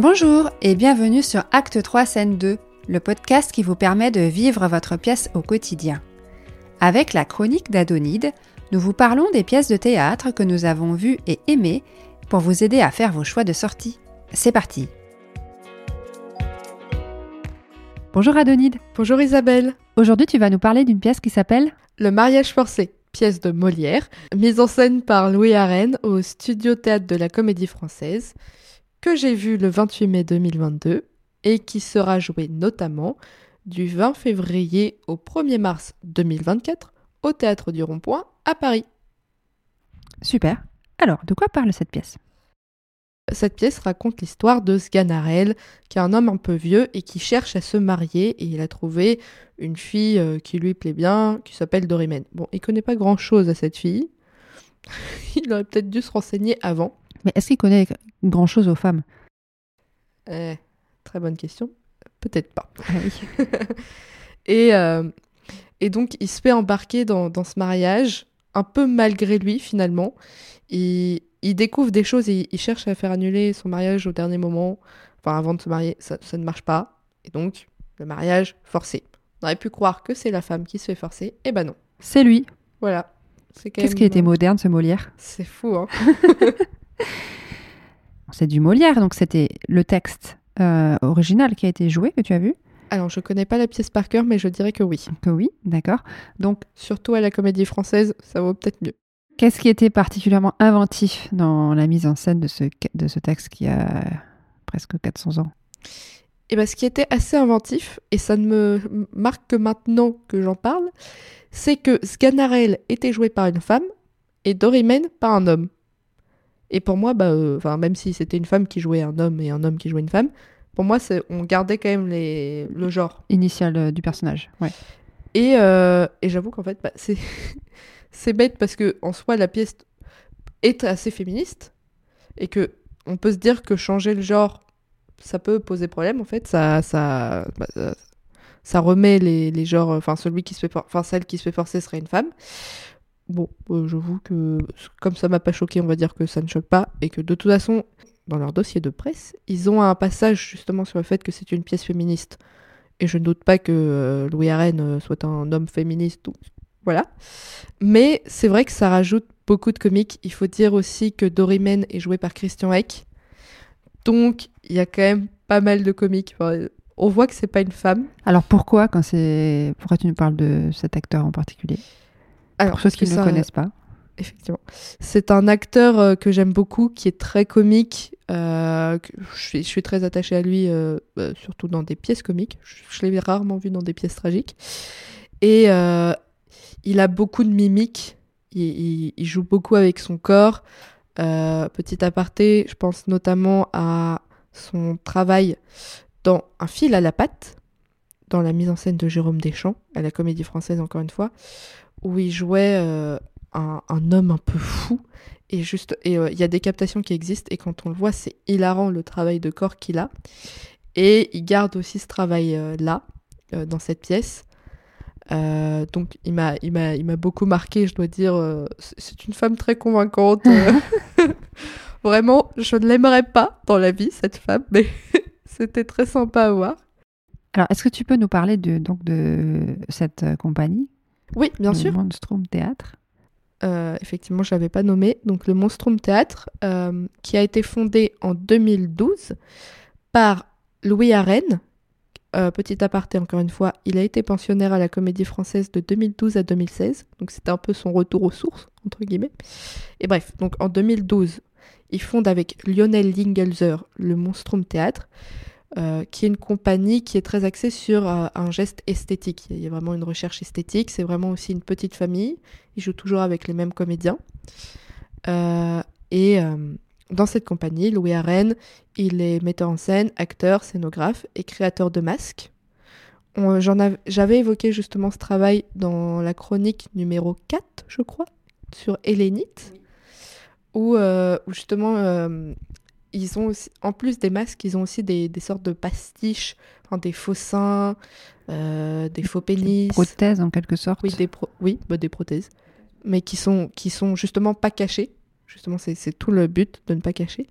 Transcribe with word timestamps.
Bonjour 0.00 0.50
et 0.60 0.74
bienvenue 0.74 1.22
sur 1.22 1.44
Acte 1.52 1.80
3 1.80 2.04
Scène 2.04 2.36
2, 2.36 2.58
le 2.88 2.98
podcast 2.98 3.52
qui 3.52 3.62
vous 3.62 3.76
permet 3.76 4.10
de 4.10 4.22
vivre 4.22 4.66
votre 4.66 4.96
pièce 4.96 5.30
au 5.34 5.40
quotidien. 5.40 6.02
Avec 6.80 7.12
la 7.12 7.24
chronique 7.24 7.70
d'Adonide, 7.70 8.32
nous 8.72 8.80
vous 8.80 8.92
parlons 8.92 9.30
des 9.32 9.44
pièces 9.44 9.68
de 9.68 9.76
théâtre 9.76 10.32
que 10.32 10.42
nous 10.42 10.64
avons 10.64 10.94
vues 10.94 11.18
et 11.28 11.38
aimées 11.46 11.84
pour 12.28 12.40
vous 12.40 12.64
aider 12.64 12.80
à 12.80 12.90
faire 12.90 13.12
vos 13.12 13.22
choix 13.22 13.44
de 13.44 13.52
sortie. 13.52 14.00
C'est 14.32 14.50
parti 14.50 14.88
Bonjour 18.12 18.36
Adonide 18.36 18.78
Bonjour 18.96 19.20
Isabelle 19.20 19.74
Aujourd'hui 19.94 20.26
tu 20.26 20.38
vas 20.38 20.50
nous 20.50 20.58
parler 20.58 20.84
d'une 20.84 20.98
pièce 20.98 21.20
qui 21.20 21.30
s'appelle 21.30 21.72
Le 21.98 22.10
mariage 22.10 22.52
forcé, 22.52 22.92
pièce 23.12 23.40
de 23.40 23.52
Molière, 23.52 24.10
mise 24.34 24.58
en 24.58 24.66
scène 24.66 25.02
par 25.02 25.30
Louis 25.30 25.54
Arène 25.54 25.98
au 26.02 26.20
Studio 26.20 26.74
Théâtre 26.74 27.06
de 27.06 27.14
la 27.14 27.28
Comédie 27.28 27.68
Française 27.68 28.34
que 29.04 29.16
j'ai 29.16 29.34
vu 29.34 29.58
le 29.58 29.68
28 29.68 30.06
mai 30.06 30.24
2022 30.24 31.04
et 31.42 31.58
qui 31.58 31.80
sera 31.80 32.20
joué 32.20 32.48
notamment 32.48 33.18
du 33.66 33.86
20 33.86 34.14
février 34.14 34.98
au 35.06 35.16
1er 35.16 35.58
mars 35.58 35.92
2024 36.04 36.94
au 37.22 37.34
Théâtre 37.34 37.70
du 37.70 37.82
Rond-Point 37.82 38.24
à 38.46 38.54
Paris. 38.54 38.86
Super. 40.22 40.64
Alors, 40.96 41.18
de 41.26 41.34
quoi 41.34 41.48
parle 41.48 41.74
cette 41.74 41.90
pièce? 41.90 42.16
Cette 43.30 43.56
pièce 43.56 43.78
raconte 43.78 44.22
l'histoire 44.22 44.62
de 44.62 44.78
Sganarelle, 44.78 45.54
qui 45.90 45.98
est 45.98 46.00
un 46.00 46.14
homme 46.14 46.30
un 46.30 46.38
peu 46.38 46.54
vieux 46.54 46.88
et 46.96 47.02
qui 47.02 47.18
cherche 47.18 47.56
à 47.56 47.60
se 47.60 47.76
marier 47.76 48.30
et 48.42 48.46
il 48.46 48.62
a 48.62 48.68
trouvé 48.68 49.20
une 49.58 49.76
fille 49.76 50.18
euh, 50.18 50.38
qui 50.38 50.58
lui 50.58 50.72
plaît 50.72 50.94
bien, 50.94 51.42
qui 51.44 51.54
s'appelle 51.54 51.86
Dorimène. 51.86 52.24
Bon, 52.32 52.46
il 52.52 52.60
connaît 52.62 52.80
pas 52.80 52.96
grand-chose 52.96 53.50
à 53.50 53.54
cette 53.54 53.76
fille. 53.76 54.08
il 55.36 55.52
aurait 55.52 55.64
peut-être 55.64 55.90
dû 55.90 56.00
se 56.00 56.10
renseigner 56.10 56.56
avant. 56.62 56.96
Mais 57.24 57.32
est-ce 57.34 57.48
qu'il 57.48 57.56
connaît 57.56 57.86
grand-chose 58.22 58.68
aux 58.68 58.74
femmes? 58.74 59.02
Eh, 60.30 60.54
très 61.04 61.20
bonne 61.20 61.36
question. 61.36 61.70
Peut-être 62.20 62.52
pas. 62.52 62.70
Ah 62.88 62.92
oui. 63.02 63.46
Et, 64.46 64.74
euh, 64.74 65.08
et 65.80 65.88
donc, 65.88 66.16
il 66.20 66.28
se 66.28 66.40
fait 66.42 66.52
embarquer 66.52 67.04
dans, 67.06 67.30
dans 67.30 67.44
ce 67.44 67.54
mariage, 67.58 68.26
un 68.52 68.62
peu 68.62 68.86
malgré 68.86 69.38
lui, 69.38 69.58
finalement. 69.58 70.14
Il, 70.68 71.20
il 71.40 71.54
découvre 71.54 71.90
des 71.90 72.04
choses 72.04 72.28
et 72.28 72.46
il 72.52 72.58
cherche 72.58 72.86
à 72.86 72.94
faire 72.94 73.10
annuler 73.10 73.54
son 73.54 73.70
mariage 73.70 74.06
au 74.06 74.12
dernier 74.12 74.36
moment. 74.36 74.78
Enfin, 75.20 75.38
avant 75.38 75.54
de 75.54 75.62
se 75.62 75.68
marier, 75.70 75.96
ça, 75.98 76.18
ça 76.20 76.36
ne 76.36 76.44
marche 76.44 76.60
pas. 76.62 77.00
Et 77.24 77.30
donc, 77.30 77.68
le 77.98 78.04
mariage 78.04 78.54
forcé. 78.64 79.04
On 79.42 79.46
aurait 79.46 79.56
pu 79.56 79.70
croire 79.70 80.02
que 80.02 80.12
c'est 80.14 80.30
la 80.30 80.42
femme 80.42 80.66
qui 80.66 80.78
se 80.78 80.84
fait 80.86 80.94
forcer. 80.94 81.34
Eh 81.44 81.52
ben 81.52 81.64
non. 81.64 81.74
C'est 81.98 82.22
lui. 82.22 82.44
Voilà. 82.82 83.14
Qu'est-ce 83.62 83.88
même- 83.88 83.94
qui 83.94 84.04
était 84.04 84.20
moderne, 84.22 84.58
ce 84.58 84.68
Molière? 84.68 85.10
C'est 85.16 85.44
fou, 85.44 85.74
hein. 85.76 85.86
C'est 88.34 88.48
du 88.48 88.58
Molière, 88.58 88.98
donc 88.98 89.14
c'était 89.14 89.48
le 89.68 89.84
texte 89.84 90.38
euh, 90.60 90.96
original 91.02 91.54
qui 91.54 91.66
a 91.66 91.68
été 91.68 91.88
joué, 91.88 92.10
que 92.10 92.20
tu 92.20 92.32
as 92.32 92.40
vu 92.40 92.54
Alors, 92.90 93.08
je 93.08 93.20
connais 93.20 93.44
pas 93.44 93.58
la 93.58 93.68
pièce 93.68 93.90
par 93.90 94.08
cœur, 94.08 94.24
mais 94.24 94.38
je 94.40 94.48
dirais 94.48 94.72
que 94.72 94.82
oui. 94.82 95.06
Que 95.22 95.30
oui, 95.30 95.50
d'accord. 95.64 96.00
Donc, 96.40 96.62
Surtout 96.74 97.14
à 97.14 97.20
la 97.20 97.30
comédie 97.30 97.64
française, 97.64 98.12
ça 98.24 98.40
vaut 98.40 98.52
peut-être 98.52 98.82
mieux. 98.82 98.94
qu'est-ce 99.38 99.60
qui 99.60 99.68
était 99.68 99.88
particulièrement 99.88 100.54
inventif 100.58 101.28
dans 101.30 101.74
la 101.74 101.86
mise 101.86 102.06
en 102.06 102.16
scène 102.16 102.40
de 102.40 102.48
ce, 102.48 102.64
de 102.94 103.06
ce 103.06 103.20
texte 103.20 103.50
qui 103.50 103.68
a 103.68 104.02
presque 104.66 105.00
400 105.00 105.38
ans? 105.38 105.52
Et 106.50 106.56
ben, 106.56 106.66
ce 106.66 106.74
qui 106.74 106.86
était 106.86 107.06
assez 107.10 107.36
inventif, 107.36 108.00
et 108.10 108.18
ça 108.18 108.36
ne 108.36 108.46
me 108.46 109.06
marque 109.12 109.42
que 109.46 109.56
maintenant 109.56 110.16
que 110.26 110.42
j'en 110.42 110.56
parle, 110.56 110.90
c'est 111.52 111.76
que 111.76 112.00
Sganarelle 112.02 112.78
était 112.88 113.12
joué 113.12 113.28
par 113.28 113.46
une 113.46 113.60
femme 113.60 113.84
et 114.44 114.54
Dorimène 114.54 115.04
par 115.20 115.34
un 115.34 115.46
homme. 115.46 115.68
Et 116.74 116.80
pour 116.80 116.96
moi, 116.96 117.14
bah, 117.14 117.30
euh, 117.30 117.76
même 117.78 117.94
si 117.94 118.12
c'était 118.12 118.36
une 118.36 118.46
femme 118.46 118.66
qui 118.66 118.80
jouait 118.80 119.00
un 119.00 119.16
homme 119.20 119.40
et 119.40 119.50
un 119.50 119.62
homme 119.62 119.78
qui 119.78 119.88
jouait 119.88 120.00
une 120.00 120.08
femme, 120.08 120.30
pour 120.74 120.84
moi, 120.84 120.98
on 121.30 121.44
gardait 121.44 121.78
quand 121.78 121.88
même 121.88 122.08
les, 122.08 122.66
le 122.66 122.88
genre. 122.88 123.22
Initial 123.28 123.76
euh, 123.76 123.90
du 123.92 124.02
personnage, 124.02 124.50
ouais. 124.60 124.72
Et, 125.34 125.54
euh, 125.56 126.08
et 126.20 126.28
j'avoue 126.28 126.50
qu'en 126.50 126.64
fait, 126.64 126.78
bah, 126.82 126.90
c'est 128.10 128.32
bête 128.32 128.58
parce 128.58 128.74
que 128.74 128.96
en 129.02 129.12
soi, 129.12 129.36
la 129.36 129.46
pièce 129.46 129.76
est 130.62 130.82
assez 130.82 131.12
féministe 131.12 131.72
et 132.38 132.48
que 132.48 132.72
on 133.06 133.18
peut 133.18 133.30
se 133.30 133.36
dire 133.36 133.62
que 133.62 133.76
changer 133.76 134.12
le 134.12 134.22
genre, 134.22 134.64
ça 135.20 135.38
peut 135.38 135.60
poser 135.60 135.86
problème. 135.86 136.20
En 136.20 136.24
fait, 136.24 136.48
ça, 136.48 136.82
ça, 136.82 137.46
bah, 137.56 137.66
ça, 137.72 137.94
ça 138.64 138.80
remet 138.80 139.20
les, 139.20 139.52
les 139.52 139.64
genres. 139.64 139.90
Enfin, 139.90 140.16
celui 140.16 140.42
qui 140.42 140.54
se 140.54 140.66
fait, 140.66 140.76
enfin, 140.76 141.04
celle 141.04 141.24
qui 141.24 141.38
se 141.38 141.44
fait 141.44 141.52
forcer 141.52 141.80
serait 141.80 141.98
une 141.98 142.08
femme. 142.08 142.30
Bon, 143.28 143.48
euh, 143.70 143.88
j'avoue 143.88 144.18
que 144.22 144.58
comme 145.00 145.16
ça 145.16 145.28
m'a 145.28 145.40
pas 145.40 145.52
choqué, 145.52 145.80
on 145.80 145.86
va 145.86 145.96
dire 145.96 146.14
que 146.14 146.26
ça 146.26 146.42
ne 146.42 146.46
choque 146.46 146.66
pas 146.66 146.90
et 147.00 147.08
que 147.08 147.20
de 147.20 147.34
toute 147.34 147.50
façon, 147.50 147.84
dans 148.28 148.36
leur 148.36 148.52
dossier 148.52 148.80
de 148.80 148.90
presse, 148.90 149.34
ils 149.48 149.70
ont 149.70 149.80
un 149.82 149.94
passage 149.94 150.50
justement 150.50 150.84
sur 150.84 150.98
le 150.98 151.04
fait 151.04 151.22
que 151.22 151.32
c'est 151.32 151.50
une 151.52 151.62
pièce 151.62 151.84
féministe. 151.84 152.38
Et 153.00 153.06
je 153.06 153.18
ne 153.18 153.24
doute 153.24 153.42
pas 153.42 153.58
que 153.58 153.72
euh, 153.72 154.28
Louis 154.28 154.50
Arène 154.50 154.80
euh, 154.80 155.00
soit 155.00 155.24
un 155.24 155.50
homme 155.52 155.68
féministe. 155.68 156.28
Voilà. 156.84 157.06
Mais 157.80 158.22
c'est 158.26 158.48
vrai 158.48 158.64
que 158.64 158.72
ça 158.72 158.88
rajoute 158.88 159.26
beaucoup 159.46 159.72
de 159.72 159.78
comiques. 159.78 160.20
Il 160.22 160.32
faut 160.32 160.46
dire 160.46 160.74
aussi 160.74 161.12
que 161.12 161.26
Dorimène 161.26 161.86
est 161.90 162.00
joué 162.00 162.18
par 162.18 162.34
Christian 162.34 162.72
Eck. 162.72 163.06
Donc, 164.04 164.48
il 164.64 164.76
y 164.76 164.80
a 164.80 164.86
quand 164.86 165.02
même 165.02 165.26
pas 165.48 165.60
mal 165.60 165.82
de 165.82 165.92
comiques. 165.92 166.36
On 166.96 167.08
voit 167.08 167.26
que 167.26 167.34
c'est 167.34 167.46
pas 167.46 167.62
une 167.62 167.72
femme. 167.72 168.04
Alors 168.26 168.42
pourquoi, 168.42 168.86
quand 168.86 169.02
c'est... 169.02 169.74
pourquoi 169.78 169.96
tu 169.96 170.06
nous 170.06 170.14
parles 170.14 170.36
de 170.36 170.70
cet 170.72 170.96
acteur 170.96 171.24
en 171.24 171.32
particulier? 171.32 171.78
Alors, 172.58 172.72
Pour 172.72 172.80
ceux 172.80 172.90
qui 172.90 173.04
ne 173.04 173.10
ça- 173.10 173.24
connaissent 173.24 173.50
pas. 173.50 173.70
Effectivement. 174.16 174.60
C'est 175.00 175.32
un 175.32 175.48
acteur 175.48 175.98
euh, 175.98 176.14
que 176.14 176.30
j'aime 176.30 176.52
beaucoup, 176.52 176.88
qui 176.88 177.08
est 177.08 177.18
très 177.18 177.44
comique. 177.44 178.14
euh, 178.30 178.96
je, 179.34 179.40
suis, 179.42 179.62
je 179.64 179.68
suis 179.68 179.82
très 179.82 180.04
attachée 180.04 180.36
à 180.36 180.42
lui, 180.42 180.68
euh, 180.68 180.98
surtout 181.34 181.66
dans 181.66 181.82
des 181.82 181.96
pièces 181.96 182.22
comiques. 182.22 182.58
Je, 182.62 182.76
je 182.90 183.06
l'ai 183.06 183.18
rarement 183.18 183.56
vu 183.56 183.70
dans 183.70 183.82
des 183.82 183.92
pièces 183.92 184.14
tragiques. 184.14 184.54
Et 185.40 185.64
euh, 185.68 186.12
il 186.84 187.00
a 187.00 187.08
beaucoup 187.08 187.42
de 187.42 187.50
mimiques. 187.50 188.16
Il, 188.52 188.62
il- 188.62 189.12
il 189.16 189.24
joue 189.26 189.42
beaucoup 189.42 189.74
avec 189.74 189.98
son 189.98 190.16
corps. 190.16 190.62
Petit 191.16 192.04
aparté, 192.04 192.66
je 192.68 192.74
pense 192.74 193.06
notamment 193.08 193.68
à 193.72 194.22
son 194.52 194.96
travail 195.02 195.56
dans 196.24 196.44
Un 196.60 196.66
fil 196.68 196.94
à 196.94 197.00
la 197.00 197.12
patte, 197.12 197.56
dans 198.30 198.42
la 198.42 198.52
mise 198.52 198.70
en 198.70 198.76
scène 198.76 198.96
de 198.96 199.08
Jérôme 199.08 199.40
Deschamps, 199.40 199.74
à 199.94 200.02
la 200.02 200.10
Comédie 200.10 200.42
Française 200.44 200.80
encore 200.80 201.00
une 201.00 201.10
fois, 201.10 201.30
où 202.04 202.18
il 202.18 202.30
jouait 202.30 202.78
euh, 202.80 203.18
un, 203.52 203.80
homme 204.12 204.30
un 204.30 204.38
peu 204.38 204.58
fou. 204.58 205.00
Et 205.50 205.62
juste, 205.62 205.96
et 206.04 206.18
euh, 206.18 206.30
il 206.30 206.38
y 206.38 206.42
a 206.42 206.48
des 206.48 206.60
captations 206.60 207.02
qui 207.02 207.12
existent, 207.12 207.48
et 207.50 207.56
quand 207.56 207.86
on 207.86 207.88
le 207.88 207.94
voit, 207.94 208.12
c'est 208.12 208.36
hilarant 208.46 208.90
le 208.90 209.02
travail 209.02 209.40
de 209.40 209.50
corps 209.50 209.76
qu'il 209.76 209.98
a. 209.98 210.10
Et 210.96 211.36
il 211.36 211.44
garde 211.44 211.76
aussi 211.76 211.98
ce 211.98 212.06
travail-là 212.06 213.02
euh, 213.52 213.66
dans 213.66 213.78
cette 213.78 214.00
pièce. 214.00 214.44
Donc 215.30 216.18
il 216.24 216.34
m'a, 216.34 217.16
beaucoup 217.16 217.46
marqué, 217.46 217.86
je 217.86 217.94
dois 217.94 218.06
dire. 218.06 218.34
c'est- 218.78 219.24
une 219.26 219.32
femme 219.32 219.56
très 219.56 219.76
convaincante. 219.76 220.42
Vraiment, 222.04 222.52
je 222.58 222.76
ne 222.76 222.86
l'aimerais 222.86 223.22
pas 223.22 223.62
dans 223.66 223.78
la 223.78 223.90
vie, 223.90 224.10
cette 224.12 224.36
femme, 224.36 224.64
mais 224.70 224.86
c'était 225.46 225.84
très 225.84 226.04
sympa 226.04 226.44
à 226.44 226.52
voir. 226.52 226.76
Alors, 227.54 227.66
est-ce 227.70 227.82
que 227.82 227.88
tu 227.88 228.04
peux 228.04 228.16
nous 228.16 228.28
parler 228.28 228.58
de, 228.58 228.76
donc, 228.76 229.02
de 229.02 229.76
cette 229.88 230.24
compagnie? 230.36 230.90
Oui, 231.36 231.50
bien 231.58 231.72
le 231.72 231.76
sûr. 231.76 231.92
Monstrum 231.92 232.46
Théâtre. 232.46 232.96
Euh, 233.62 233.96
effectivement, 234.00 234.42
je 234.42 234.54
l'avais 234.54 234.68
pas 234.68 234.82
nommé, 234.82 235.18
donc 235.24 235.46
le 235.46 235.54
Monstrum 235.54 235.98
Théâtre, 235.98 236.50
euh, 236.62 237.06
qui 237.22 237.36
a 237.36 237.42
été 237.42 237.62
fondé 237.62 238.12
en 238.20 238.34
2012 238.34 239.34
par 240.12 240.46
Louis 240.82 241.12
Arène. 241.12 241.60
Euh, 242.36 242.50
petit 242.50 242.82
aparté, 242.82 243.16
encore 243.18 243.40
une 243.40 243.50
fois, 243.50 243.72
il 243.84 243.96
a 243.96 244.02
été 244.02 244.22
pensionnaire 244.22 244.72
à 244.72 244.78
la 244.78 244.88
Comédie 244.88 245.24
Française 245.24 245.70
de 245.70 245.80
2012 245.80 246.36
à 246.36 246.42
2016, 246.42 247.06
donc 247.20 247.30
c'était 247.30 247.50
un 247.50 247.56
peu 247.56 247.72
son 247.72 247.92
retour 247.92 248.24
aux 248.24 248.32
sources, 248.32 248.68
entre 248.84 249.04
guillemets. 249.04 249.30
Et 250.00 250.08
bref, 250.08 250.32
donc 250.38 250.54
en 250.58 250.68
2012, 250.68 251.40
il 251.90 252.02
fonde 252.02 252.26
avec 252.26 252.56
Lionel 252.66 253.12
Lingelzer 253.12 253.84
le 253.96 254.16
Monstrum 254.16 254.64
Théâtre, 254.64 255.08
euh, 255.76 256.04
qui 256.08 256.24
est 256.24 256.28
une 256.28 256.36
compagnie 256.36 257.02
qui 257.02 257.18
est 257.18 257.22
très 257.22 257.44
axée 257.44 257.70
sur 257.70 258.08
euh, 258.08 258.28
un 258.36 258.52
geste 258.52 258.84
esthétique. 258.86 259.46
Il 259.50 259.58
y 259.58 259.66
a 259.66 259.70
vraiment 259.70 259.94
une 259.94 260.04
recherche 260.04 260.40
esthétique, 260.40 260.88
c'est 260.90 261.02
vraiment 261.02 261.30
aussi 261.30 261.50
une 261.50 261.62
petite 261.62 261.96
famille. 261.96 262.36
Il 262.76 262.82
joue 262.82 262.92
toujours 262.92 263.20
avec 263.20 263.48
les 263.48 263.54
mêmes 263.54 263.72
comédiens. 263.72 264.18
Euh, 265.26 265.82
et 266.12 266.38
dans 267.10 267.26
cette 267.26 267.44
compagnie, 267.44 267.90
Louis 267.90 268.12
Arène, 268.12 268.54
il 268.96 269.20
est 269.20 269.42
metteur 269.42 269.68
en 269.68 269.76
scène, 269.76 270.12
acteur, 270.14 270.62
scénographe 270.62 271.26
et 271.34 271.42
créateur 271.42 271.90
de 271.90 272.00
masques. 272.00 272.52
J'avais 274.06 274.38
évoqué 274.38 274.70
justement 274.70 275.10
ce 275.10 275.18
travail 275.18 275.64
dans 275.74 276.20
la 276.20 276.34
chronique 276.34 276.86
numéro 276.94 277.36
4, 277.48 277.84
je 277.88 278.02
crois, 278.02 278.26
sur 278.72 278.96
Hélénite, 279.02 279.74
où, 280.72 280.94
euh, 280.94 281.36
où 281.48 281.52
justement, 281.52 281.96
ils 283.14 283.38
ont 283.38 283.46
aussi, 283.46 283.70
en 283.80 283.92
plus 283.92 284.18
des 284.18 284.28
masques, 284.30 284.62
ils 284.64 284.76
ont 284.76 284.82
aussi 284.82 285.02
des, 285.02 285.28
des 285.28 285.40
sortes 285.40 285.62
de 285.62 285.72
pastiches, 285.72 286.56
enfin, 286.84 286.98
des 286.98 287.12
faux 287.12 287.32
seins, 287.34 287.96
euh, 288.50 289.08
des 289.08 289.22
faux 289.22 289.40
pénis. 289.40 289.88
Prothèse 289.88 290.40
en 290.40 290.50
quelque 290.50 290.76
sorte. 290.76 291.00
Oui, 291.02 291.14
des, 291.16 291.28
pro- 291.28 291.48
oui 291.60 291.78
bah, 291.88 291.96
des 291.96 292.10
prothèses. 292.10 292.50
Mais 293.04 293.22
qui 293.22 293.36
sont, 293.36 293.70
qui 293.74 293.88
sont 293.88 294.16
justement 294.16 294.52
pas 294.54 294.70
cachées. 294.70 295.12
Justement, 295.46 295.78
c'est 295.78 295.94
c'est 295.94 296.12
tout 296.12 296.30
le 296.32 296.46
but 296.46 296.82
de 296.86 296.94
ne 296.94 297.00
pas 297.00 297.12
cacher. 297.12 297.46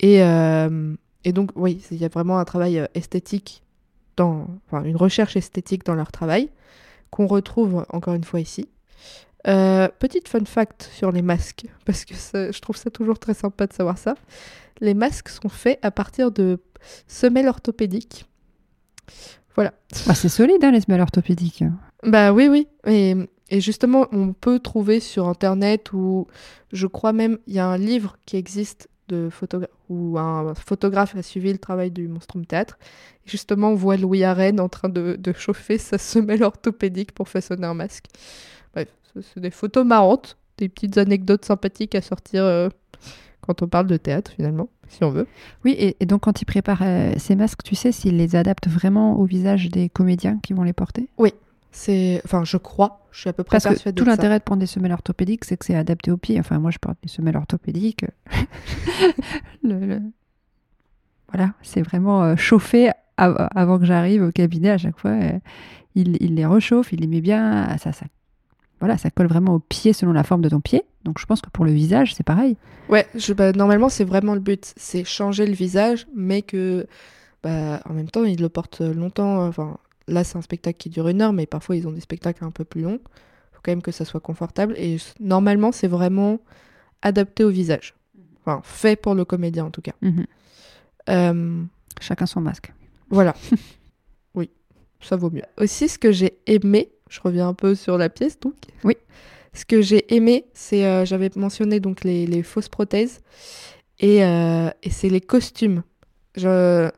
Et, 0.00 0.22
euh, 0.22 0.94
et 1.24 1.32
donc, 1.32 1.50
oui, 1.56 1.82
il 1.90 1.96
y 1.96 2.04
a 2.04 2.08
vraiment 2.08 2.38
un 2.38 2.44
travail 2.44 2.78
euh, 2.78 2.86
esthétique, 2.94 3.62
dans, 4.16 4.48
enfin, 4.66 4.84
une 4.84 4.96
recherche 4.96 5.36
esthétique 5.36 5.84
dans 5.84 5.94
leur 5.94 6.12
travail, 6.12 6.50
qu'on 7.10 7.26
retrouve 7.26 7.86
encore 7.90 8.14
une 8.14 8.24
fois 8.24 8.40
ici. 8.40 8.68
Euh, 9.46 9.88
petite 9.98 10.28
fun 10.28 10.44
fact 10.44 10.90
sur 10.92 11.12
les 11.12 11.22
masques, 11.22 11.66
parce 11.84 12.04
que 12.04 12.14
je 12.14 12.60
trouve 12.60 12.76
ça 12.76 12.90
toujours 12.90 13.18
très 13.18 13.34
sympa 13.34 13.66
de 13.66 13.72
savoir 13.72 13.98
ça. 13.98 14.14
Les 14.80 14.94
masques 14.94 15.28
sont 15.28 15.48
faits 15.48 15.78
à 15.82 15.90
partir 15.90 16.30
de 16.30 16.58
semelles 17.06 17.48
orthopédiques. 17.48 18.26
Voilà. 19.54 19.72
Ah, 20.08 20.14
c'est 20.14 20.28
solide, 20.28 20.62
hein, 20.62 20.72
les 20.72 20.80
semelles 20.80 21.00
orthopédiques. 21.00 21.64
Bah 22.02 22.32
oui, 22.32 22.48
oui. 22.48 22.68
Et, 22.86 23.14
et, 23.48 23.60
justement, 23.60 24.06
on 24.12 24.32
peut 24.32 24.58
trouver 24.58 25.00
sur 25.00 25.28
Internet, 25.28 25.92
ou 25.92 26.26
je 26.72 26.86
crois 26.86 27.12
même, 27.12 27.38
il 27.46 27.54
y 27.54 27.58
a 27.58 27.66
un 27.66 27.78
livre 27.78 28.16
qui 28.26 28.36
existe 28.36 28.88
de 29.08 29.30
photographe 29.30 29.70
où 29.88 30.18
un 30.18 30.54
photographe 30.54 31.14
a 31.14 31.22
suivi 31.22 31.52
le 31.52 31.58
travail 31.58 31.90
du 31.90 32.08
Monstrum 32.08 32.44
Théâtre. 32.44 32.78
Et 33.24 33.30
justement, 33.30 33.70
on 33.70 33.74
voit 33.74 33.96
Louis 33.96 34.24
Arène 34.24 34.60
en 34.60 34.68
train 34.68 34.88
de, 34.88 35.16
de 35.16 35.32
chauffer 35.32 35.78
sa 35.78 35.98
semelle 35.98 36.42
orthopédique 36.42 37.12
pour 37.12 37.28
façonner 37.28 37.66
un 37.66 37.74
masque. 37.74 38.06
Bref, 38.74 38.88
c'est 39.22 39.40
des 39.40 39.50
photos 39.50 39.84
marrantes, 39.84 40.36
des 40.58 40.68
petites 40.68 40.98
anecdotes 40.98 41.44
sympathiques 41.44 41.94
à 41.94 42.02
sortir 42.02 42.44
euh, 42.44 42.68
quand 43.40 43.62
on 43.62 43.68
parle 43.68 43.86
de 43.86 43.96
théâtre 43.96 44.32
finalement, 44.32 44.68
si 44.88 45.04
on 45.04 45.10
veut. 45.10 45.26
Oui, 45.64 45.76
et, 45.78 46.06
donc 46.06 46.22
quand 46.22 46.40
il 46.40 46.44
prépare 46.44 46.80
euh, 46.82 47.12
ces 47.18 47.36
masques, 47.36 47.62
tu 47.62 47.74
sais 47.74 47.92
s'il 47.92 48.16
les 48.16 48.36
adapte 48.36 48.68
vraiment 48.68 49.18
au 49.18 49.24
visage 49.24 49.68
des 49.70 49.88
comédiens 49.88 50.38
qui 50.42 50.52
vont 50.52 50.62
les 50.62 50.72
porter? 50.72 51.08
Oui, 51.18 51.32
c'est, 51.76 52.22
enfin, 52.24 52.42
je 52.42 52.56
crois, 52.56 53.06
je 53.12 53.20
suis 53.20 53.28
à 53.28 53.34
peu 53.34 53.44
près 53.44 53.60
Parce 53.60 53.82
que 53.82 53.90
tout 53.90 54.06
l'intérêt 54.06 54.38
de 54.38 54.44
prendre 54.44 54.60
des 54.60 54.66
semelles 54.66 54.92
orthopédiques, 54.92 55.44
c'est 55.44 55.58
que 55.58 55.64
c'est 55.66 55.74
adapté 55.74 56.10
au 56.10 56.16
pied. 56.16 56.40
Enfin, 56.40 56.58
moi, 56.58 56.70
je 56.70 56.78
porte 56.78 56.96
des 57.02 57.08
semelles 57.08 57.36
orthopédiques. 57.36 58.04
Voilà, 61.32 61.54
c'est 61.60 61.82
vraiment 61.82 62.22
euh, 62.22 62.36
chauffé 62.36 62.90
avant 63.16 63.78
que 63.80 63.84
j'arrive 63.84 64.22
au 64.22 64.30
cabinet 64.30 64.70
à 64.70 64.78
chaque 64.78 64.98
fois. 64.98 65.10
Euh, 65.10 65.38
il, 65.96 66.12
les 66.34 66.46
rechauffe, 66.46 66.92
il 66.92 67.00
les 67.00 67.08
met 67.08 67.20
bien. 67.20 67.76
Ça, 67.78 67.92
ça, 67.92 68.06
voilà, 68.80 68.98
ça 68.98 69.10
colle 69.10 69.26
vraiment 69.26 69.54
au 69.54 69.58
pied 69.58 69.92
selon 69.92 70.12
la 70.12 70.22
forme 70.22 70.42
de 70.42 70.48
ton 70.48 70.60
pied. 70.60 70.84
Donc, 71.04 71.18
je 71.18 71.26
pense 71.26 71.40
que 71.40 71.50
pour 71.50 71.64
le 71.64 71.72
visage, 71.72 72.14
c'est 72.14 72.24
pareil. 72.24 72.56
Ouais, 72.88 73.06
je, 73.14 73.32
bah, 73.32 73.52
normalement, 73.52 73.88
c'est 73.88 74.04
vraiment 74.04 74.34
le 74.34 74.40
but, 74.40 74.72
c'est 74.76 75.04
changer 75.04 75.46
le 75.46 75.54
visage, 75.54 76.06
mais 76.14 76.42
que, 76.42 76.86
bah, 77.42 77.80
en 77.88 77.94
même 77.94 78.10
temps, 78.10 78.24
il 78.24 78.40
le 78.40 78.48
porte 78.48 78.80
longtemps. 78.80 79.46
Enfin, 79.46 79.78
là, 80.08 80.24
c'est 80.24 80.36
un 80.36 80.42
spectacle 80.42 80.76
qui 80.76 80.90
dure 80.90 81.08
une 81.08 81.22
heure, 81.22 81.32
mais 81.32 81.46
parfois, 81.46 81.76
ils 81.76 81.86
ont 81.88 81.92
des 81.92 82.00
spectacles 82.00 82.44
un 82.44 82.50
peu 82.50 82.64
plus 82.64 82.82
longs. 82.82 83.00
Il 83.04 83.54
faut 83.54 83.60
quand 83.62 83.72
même 83.72 83.82
que 83.82 83.92
ça 83.92 84.04
soit 84.04 84.20
confortable. 84.20 84.74
Et 84.76 84.98
normalement, 85.20 85.72
c'est 85.72 85.88
vraiment 85.88 86.38
adapté 87.02 87.44
au 87.44 87.50
visage. 87.50 87.94
Enfin, 88.44 88.60
fait 88.62 88.96
pour 88.96 89.14
le 89.14 89.24
comédien, 89.24 89.64
en 89.64 89.70
tout 89.70 89.82
cas. 89.82 89.94
Mhm. 90.02 90.26
Euh, 91.08 91.62
Chacun 92.00 92.26
son 92.26 92.40
masque. 92.40 92.72
Voilà. 93.10 93.34
oui, 94.34 94.50
ça 95.00 95.16
vaut 95.16 95.30
mieux. 95.30 95.44
Aussi, 95.56 95.88
ce 95.88 95.98
que 95.98 96.12
j'ai 96.12 96.38
aimé, 96.46 96.90
je 97.08 97.20
reviens 97.20 97.48
un 97.48 97.54
peu 97.54 97.74
sur 97.74 97.98
la 97.98 98.08
pièce, 98.08 98.38
donc. 98.40 98.54
Oui. 98.84 98.96
Ce 99.56 99.64
que 99.64 99.80
j'ai 99.80 100.14
aimé, 100.14 100.44
c'est, 100.52 100.84
euh, 100.84 101.06
j'avais 101.06 101.30
mentionné 101.34 101.80
donc 101.80 102.04
les, 102.04 102.42
fausses 102.42 102.68
prothèses, 102.68 103.22
et, 104.00 104.22
euh, 104.22 104.68
et 104.82 104.90
c'est 104.90 105.08
les 105.08 105.20
costumes. 105.20 105.82
Je 106.36 106.90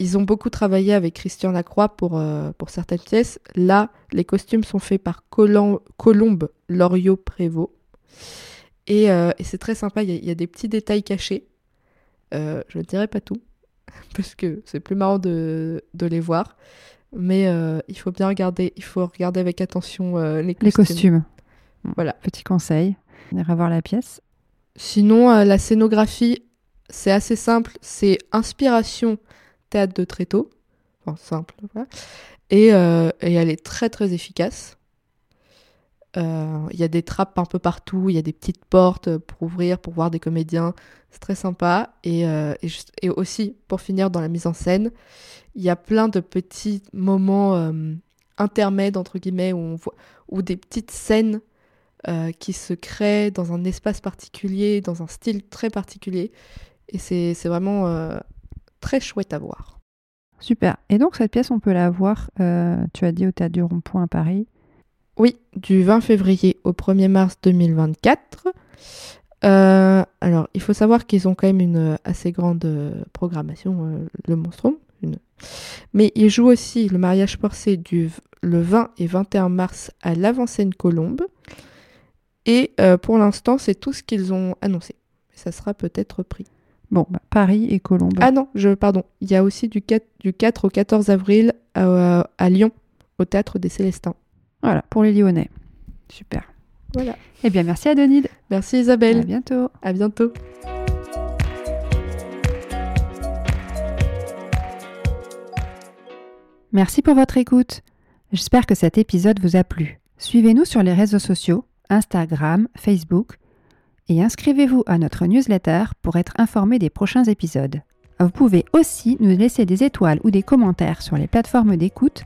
ils 0.00 0.16
ont 0.16 0.22
beaucoup 0.22 0.48
travaillé 0.48 0.94
avec 0.94 1.14
Christian 1.14 1.50
Lacroix 1.50 1.88
pour, 1.88 2.16
euh, 2.16 2.52
pour 2.56 2.70
certaines 2.70 3.00
pièces. 3.00 3.40
Là, 3.56 3.90
les 4.12 4.24
costumes 4.24 4.62
sont 4.62 4.78
faits 4.78 5.02
par 5.02 5.24
Colombe 5.28 6.50
Loriot 6.68 7.16
Prévost. 7.16 7.72
Et, 8.86 9.08
c'est 9.42 9.58
très 9.58 9.74
sympa, 9.74 10.04
il 10.04 10.24
y, 10.24 10.30
a 10.30 10.36
des 10.36 10.46
petits 10.46 10.68
détails 10.68 11.02
cachés. 11.02 11.48
Je 12.30 12.78
ne 12.78 12.82
dirai 12.82 13.08
pas 13.08 13.20
tout, 13.20 13.42
parce 14.14 14.36
que 14.36 14.62
c'est 14.66 14.78
plus 14.78 14.94
marrant 14.94 15.18
de, 15.18 15.82
les 16.00 16.20
voir. 16.20 16.56
Mais 17.16 17.50
il 17.88 17.98
faut 17.98 18.10
bien 18.10 18.28
regarder, 18.28 18.72
il 18.76 18.84
faut 18.84 19.06
regarder 19.06 19.40
avec 19.40 19.60
attention 19.60 20.16
les 20.40 20.54
costumes. 20.54 20.66
Les 20.66 20.72
costumes. 20.72 21.24
Voilà. 21.96 22.12
Petit 22.22 22.44
conseil, 22.44 22.96
on 23.32 23.38
ira 23.38 23.54
voir 23.54 23.70
la 23.70 23.82
pièce. 23.82 24.20
Sinon, 24.76 25.44
la 25.44 25.58
scénographie, 25.58 26.42
c'est 26.90 27.10
assez 27.10 27.36
simple. 27.36 27.78
C'est 27.80 28.18
inspiration 28.32 29.18
théâtre 29.70 29.94
de 29.94 30.04
Tréteau. 30.04 30.50
Enfin, 31.04 31.16
simple, 31.20 31.54
Et, 32.50 32.72
euh, 32.72 33.10
et, 33.20 33.34
elle 33.34 33.50
est 33.50 33.62
très 33.62 33.90
très 33.90 34.12
efficace. 34.12 34.77
Euh, 36.16 36.66
il 36.72 36.80
y 36.80 36.84
a 36.84 36.88
des 36.88 37.02
trappes 37.02 37.38
un 37.38 37.44
peu 37.44 37.58
partout, 37.58 38.08
il 38.08 38.14
y 38.14 38.18
a 38.18 38.22
des 38.22 38.32
petites 38.32 38.64
portes 38.64 39.18
pour 39.18 39.42
ouvrir, 39.42 39.78
pour 39.78 39.92
voir 39.92 40.10
des 40.10 40.20
comédiens. 40.20 40.74
C'est 41.10 41.20
très 41.20 41.34
sympa. 41.34 41.94
Et, 42.04 42.26
euh, 42.26 42.54
et, 43.02 43.10
aussi, 43.10 43.56
pour 43.68 43.80
finir 43.80 44.10
dans 44.10 44.20
la 44.20 44.28
mise 44.28 44.46
en 44.46 44.54
scène, 44.54 44.90
il 45.54 45.62
y 45.62 45.70
a 45.70 45.76
plein 45.76 46.08
de 46.08 46.20
petits 46.20 46.82
moments 46.92 47.72
intermèdes, 48.38 48.96
entre 48.96 49.18
guillemets, 49.18 49.52
où 49.52 49.58
on 49.58 49.74
voit, 49.74 49.94
ou 50.28 50.42
des 50.42 50.56
petites 50.56 50.90
scènes 50.90 51.40
qui 52.38 52.52
se 52.52 52.74
créent 52.74 53.30
dans 53.30 53.52
un 53.52 53.64
espace 53.64 54.00
particulier, 54.00 54.80
dans 54.80 55.02
un 55.02 55.08
style 55.08 55.42
très 55.42 55.68
particulier. 55.68 56.30
Et 56.88 56.98
c'est 56.98 57.34
vraiment 57.46 58.18
très 58.80 59.00
chouette 59.00 59.32
à 59.32 59.38
voir. 59.38 59.78
Super. 60.40 60.76
Et 60.88 60.98
donc 60.98 61.16
cette 61.16 61.32
pièce, 61.32 61.50
on 61.50 61.58
peut 61.58 61.72
la 61.72 61.90
voir, 61.90 62.30
euh, 62.40 62.76
tu 62.94 63.04
as 63.04 63.12
dit, 63.12 63.26
au 63.26 63.32
Théâtre 63.32 63.52
du 63.52 63.62
Rond-Point 63.62 64.04
à 64.04 64.06
Paris 64.06 64.46
Oui, 65.18 65.36
du 65.56 65.82
20 65.82 66.00
février 66.00 66.58
au 66.64 66.72
1er 66.72 67.08
mars 67.08 67.36
2024. 67.42 68.48
Euh, 69.44 70.02
alors, 70.20 70.48
il 70.54 70.60
faut 70.60 70.72
savoir 70.72 71.06
qu'ils 71.06 71.28
ont 71.28 71.34
quand 71.34 71.46
même 71.46 71.60
une 71.60 71.98
assez 72.04 72.32
grande 72.32 72.64
euh, 72.64 73.02
programmation, 73.12 74.08
le 74.26 74.36
Monstrum. 74.36 74.76
Mais 75.92 76.10
ils 76.16 76.30
jouent 76.30 76.48
aussi 76.48 76.88
le 76.88 76.98
mariage 76.98 77.38
forcé 77.38 77.76
du 77.76 78.10
le 78.42 78.60
20 78.60 78.90
et 78.98 79.06
21 79.06 79.48
mars 79.48 79.92
à 80.02 80.14
l'avant-scène 80.14 80.74
Colombe. 80.74 81.22
Et 82.46 82.72
pour 83.02 83.18
l'instant, 83.18 83.58
c'est 83.58 83.74
tout 83.74 83.92
ce 83.92 84.02
qu'ils 84.02 84.32
ont 84.32 84.56
annoncé. 84.60 84.96
Ça 85.34 85.52
sera 85.52 85.74
peut-être 85.74 86.24
pris. 86.24 86.46
Bon, 86.90 87.06
bah, 87.10 87.20
Paris 87.30 87.66
et 87.70 87.80
Colombe. 87.80 88.18
Ah 88.20 88.30
non, 88.30 88.48
je, 88.54 88.70
pardon. 88.74 89.04
Il 89.20 89.30
y 89.30 89.36
a 89.36 89.44
aussi 89.44 89.68
du 89.68 89.82
4, 89.82 90.04
du 90.20 90.32
4 90.32 90.64
au 90.64 90.68
14 90.68 91.10
avril 91.10 91.52
à, 91.74 92.28
à 92.38 92.50
Lyon, 92.50 92.72
au 93.18 93.24
Théâtre 93.24 93.58
des 93.58 93.68
Célestins. 93.68 94.14
Voilà, 94.62 94.82
pour 94.90 95.02
les 95.02 95.12
Lyonnais. 95.12 95.50
Super. 96.08 96.42
Voilà. 96.94 97.16
Eh 97.44 97.50
bien, 97.50 97.62
merci 97.62 97.88
Adonide. 97.88 98.28
Merci 98.50 98.80
Isabelle. 98.80 99.20
À 99.20 99.24
bientôt. 99.24 99.70
À 99.82 99.92
bientôt. 99.92 100.32
Merci 106.72 107.02
pour 107.02 107.14
votre 107.14 107.36
écoute. 107.36 107.82
J'espère 108.32 108.66
que 108.66 108.74
cet 108.74 108.98
épisode 108.98 109.40
vous 109.40 109.56
a 109.56 109.64
plu. 109.64 110.00
Suivez-nous 110.18 110.64
sur 110.64 110.82
les 110.82 110.92
réseaux 110.92 111.18
sociaux, 111.18 111.64
Instagram, 111.88 112.68
Facebook 112.76 113.38
et 114.08 114.22
inscrivez-vous 114.22 114.82
à 114.86 114.98
notre 114.98 115.26
newsletter 115.26 115.84
pour 116.02 116.16
être 116.16 116.34
informé 116.38 116.78
des 116.78 116.90
prochains 116.90 117.24
épisodes. 117.24 117.82
Vous 118.20 118.30
pouvez 118.30 118.64
aussi 118.72 119.16
nous 119.20 119.36
laisser 119.36 119.64
des 119.64 119.84
étoiles 119.84 120.20
ou 120.24 120.30
des 120.30 120.42
commentaires 120.42 121.02
sur 121.02 121.16
les 121.16 121.26
plateformes 121.28 121.76
d'écoute 121.76 122.24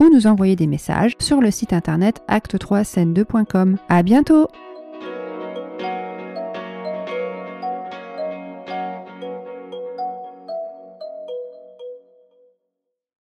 ou 0.00 0.08
nous 0.08 0.26
envoyer 0.26 0.56
des 0.56 0.66
messages 0.66 1.14
sur 1.18 1.40
le 1.40 1.50
site 1.50 1.72
internet 1.72 2.22
acte3scène2.com. 2.28 3.76
À 3.88 4.02
bientôt! 4.02 4.48